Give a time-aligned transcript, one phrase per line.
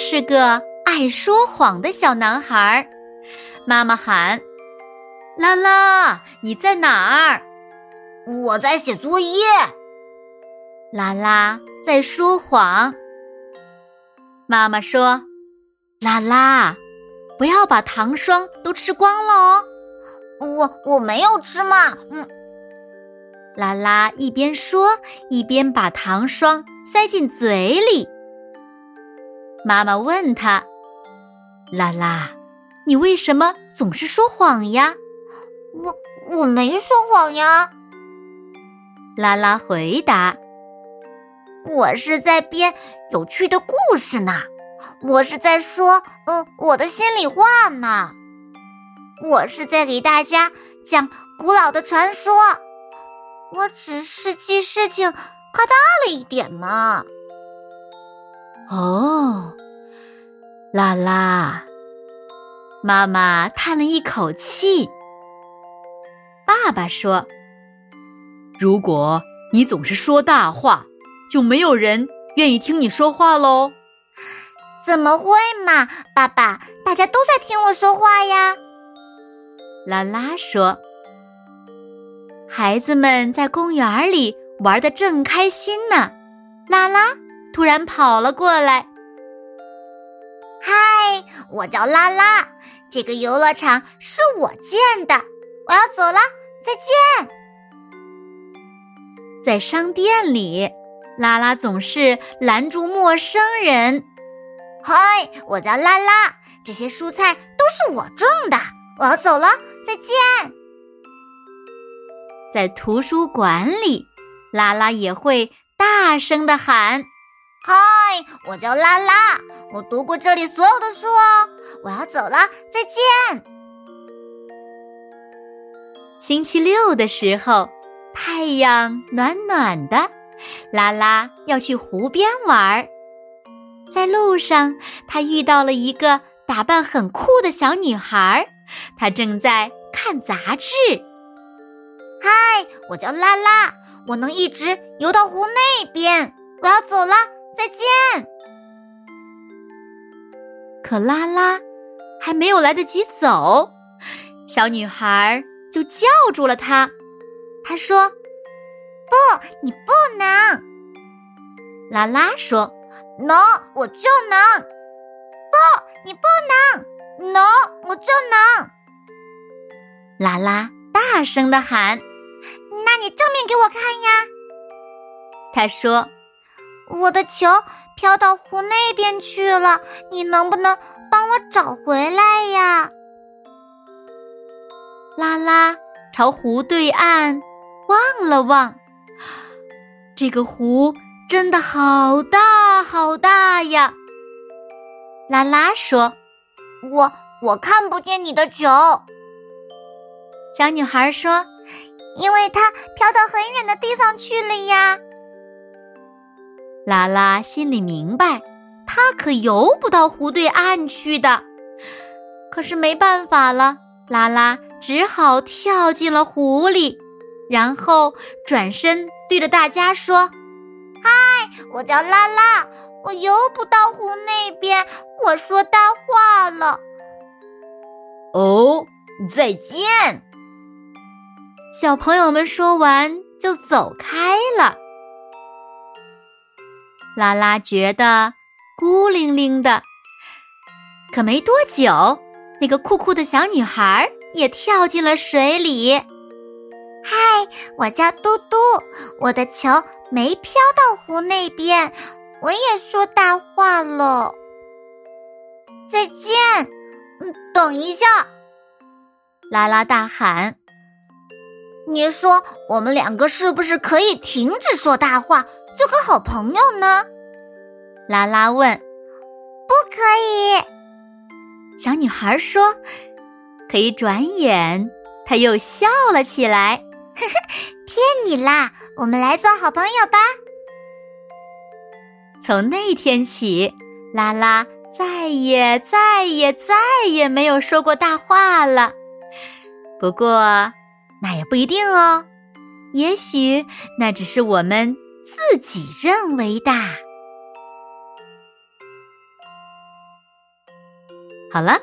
[0.00, 2.88] 是个爱说谎的小男孩，
[3.66, 4.40] 妈妈喊
[5.36, 7.42] ：“拉拉，你在哪儿
[8.44, 9.28] ？”“我在写作业。”
[10.94, 12.94] 拉拉在说谎。
[14.46, 15.20] 妈妈说
[16.00, 16.76] ：“拉拉，
[17.36, 19.64] 不要把糖霜都吃光了哦。
[20.56, 22.26] ”“我我没有吃嘛。”嗯。
[23.56, 24.96] 拉拉一边说，
[25.28, 28.08] 一边把糖霜塞进嘴里。
[29.64, 30.64] 妈妈问他
[31.72, 32.30] ：“拉拉，
[32.86, 34.94] 你为什么总是说谎呀
[35.74, 35.94] ？”“我
[36.38, 37.70] 我没说谎呀。”
[39.16, 40.36] 拉拉回答。
[41.66, 42.72] 我是在编
[43.10, 44.42] 有趣的故事呢，
[45.02, 48.12] 我是在说，嗯，我的心里话呢，
[49.28, 50.50] 我是在给大家
[50.86, 52.32] 讲古老的传说，
[53.52, 55.74] 我只是记事情夸大
[56.06, 57.04] 了一点嘛。
[58.70, 59.52] 哦，
[60.72, 61.64] 拉拉，
[62.82, 64.88] 妈妈叹了一口气。
[66.46, 67.26] 爸爸说
[68.58, 70.84] ：“如果你总是说大话。”
[71.30, 73.70] 就没有人愿意听你说话喽？
[74.82, 78.56] 怎么会嘛，爸爸，大家都在听我说话呀。
[79.84, 80.78] 拉拉说
[82.48, 86.10] ：“孩子们在公园里玩的正开心呢。”
[86.66, 87.14] 拉拉
[87.58, 88.86] 突然跑了过来
[90.62, 92.46] ：“嗨，我叫拉拉，
[92.88, 95.16] 这个游乐场是我建的，
[95.66, 96.20] 我要走了，
[96.62, 97.28] 再见。”
[99.44, 100.70] 在商店里。
[101.18, 104.04] 拉拉总是拦住陌生人。
[104.84, 107.40] 嗨，我叫拉拉，这些蔬菜都
[107.72, 108.56] 是我种的。
[109.00, 109.48] 我要走了，
[109.84, 110.06] 再见。
[112.54, 114.06] 在图书馆里，
[114.52, 117.02] 拉拉也会大声的喊
[117.68, 117.74] ：“嗨，
[118.46, 119.36] 我叫拉拉，
[119.74, 121.50] 我读过这里所有的书哦。
[121.84, 122.38] 我要走了，
[122.72, 123.44] 再见。”
[126.18, 127.68] 星期六的时候，
[128.14, 130.10] 太阳暖暖的。
[130.72, 132.88] 拉拉要去湖边玩儿，
[133.92, 134.74] 在路上，
[135.06, 138.48] 他遇到了一个打扮很酷的小女孩，
[138.98, 140.72] 她正在看杂志。
[142.22, 143.74] 嗨，我叫拉拉，
[144.06, 146.32] 我能一直游到湖那边。
[146.62, 147.14] 我要走了，
[147.58, 148.26] 再见。
[150.84, 151.60] 可拉拉
[152.20, 153.68] 还没有来得及走，
[154.46, 155.42] 小女孩
[155.72, 156.88] 就叫住了她。
[157.64, 158.10] 她说。
[159.10, 159.16] 不，
[159.62, 160.26] 你不能。
[161.90, 162.70] 拉拉说
[163.18, 163.34] ：“能，
[163.74, 164.60] 我就能。”
[165.50, 165.56] 不，
[166.04, 167.32] 你不能。
[167.32, 167.42] 能，
[167.84, 168.70] 我就能。
[170.18, 171.98] 拉拉大声的喊
[172.84, 174.26] ：“那你正面给我看呀！”
[175.54, 176.06] 他说
[176.90, 177.46] ：“我的球
[177.96, 180.76] 飘到湖那边去了，你能不能
[181.10, 182.90] 帮我找回来呀？”
[185.16, 185.76] 拉拉
[186.14, 187.42] 朝湖对岸
[187.88, 188.74] 望了望。
[190.16, 190.94] 这个湖
[191.28, 193.92] 真的好大好大呀！
[195.28, 196.12] 拉拉说
[196.90, 197.12] ：“我
[197.42, 198.66] 我看不见你的球。”
[200.56, 201.46] 小女孩说
[202.16, 204.98] ：“因为它飘到很远的地方去了呀。”
[206.86, 208.40] 拉拉心里明白，
[208.86, 211.42] 它可游不到湖对岸去的。
[212.50, 213.76] 可是没办法了，
[214.08, 216.98] 拉拉只好跳进了湖里。
[217.50, 218.14] 然后
[218.46, 220.30] 转身对着大家说
[221.02, 221.10] ：“嗨，
[221.72, 222.66] 我叫拉拉，
[223.04, 224.86] 我游不到湖那边，
[225.24, 226.78] 我说大话了。”
[228.34, 228.86] 哦，
[229.34, 230.22] 再见。
[231.80, 234.76] 小朋友们说完就走开了。
[237.18, 238.32] 拉拉觉得
[238.76, 239.82] 孤零零的，
[241.12, 242.16] 可没多久，
[242.60, 245.94] 那个酷酷的小女孩也跳进了水里。
[247.02, 247.16] 嗨，
[247.76, 248.56] 我叫嘟嘟，
[249.18, 249.68] 我的球
[250.12, 251.92] 没飘到湖那边，
[252.40, 254.32] 我也说大话了。
[255.90, 256.36] 再见，
[257.20, 258.06] 嗯，等一下，
[259.50, 260.54] 拉拉大喊
[261.90, 265.46] ：“你说我们两个是不是可以停止说大话，
[265.78, 267.04] 做个好朋友呢？”
[268.10, 268.76] 拉拉问
[269.68, 271.78] ：“不可以。
[271.78, 272.74] 小女孩说
[273.70, 274.90] ：“可以。”转眼，
[275.24, 276.82] 她又笑了起来。
[277.14, 277.34] 呵呵，
[277.86, 278.72] 骗你啦！
[278.96, 280.18] 我们来做好朋友吧。
[282.44, 283.72] 从那天起，
[284.12, 286.74] 拉拉再也再也再
[287.08, 288.92] 也没有说过大话了。
[290.00, 290.72] 不过，
[291.22, 292.24] 那也不一定哦。
[292.94, 293.64] 也许
[293.98, 294.96] 那只是我们
[295.28, 296.72] 自己认为的。
[301.52, 301.78] 好了，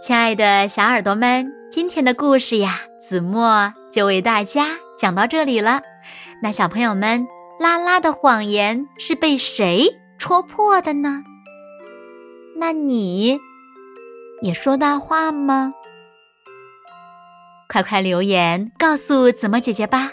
[0.00, 5.82] 亲爱的小耳朵们，今天的故事呀，子墨就为大家讲到这里了。
[6.40, 7.26] 那小朋友们，
[7.58, 11.24] 拉拉的谎言是被谁戳破的呢？
[12.56, 13.40] 那你
[14.40, 15.74] 也说大话吗？
[17.68, 20.12] 快快留言告诉子墨姐姐吧。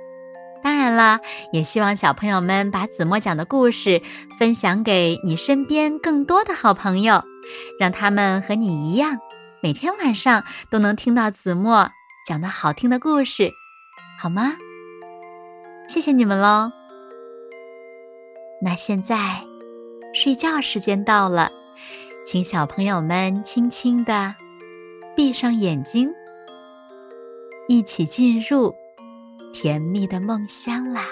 [0.63, 1.19] 当然了，
[1.51, 4.01] 也希望小朋友们把子墨讲的故事
[4.37, 7.23] 分享给你身边更多的好朋友，
[7.79, 9.17] 让他们和你一样，
[9.61, 11.89] 每天晚上都能听到子墨
[12.27, 13.51] 讲的好听的故事，
[14.19, 14.53] 好吗？
[15.87, 16.71] 谢谢你们喽。
[18.61, 19.41] 那现在，
[20.13, 21.49] 睡觉时间到了，
[22.25, 24.35] 请小朋友们轻轻的
[25.15, 26.11] 闭上眼睛，
[27.67, 28.75] 一起进入。
[29.53, 31.05] 甜蜜的梦乡啦，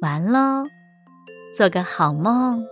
[0.00, 0.66] 完喽，
[1.56, 2.62] 做个好梦。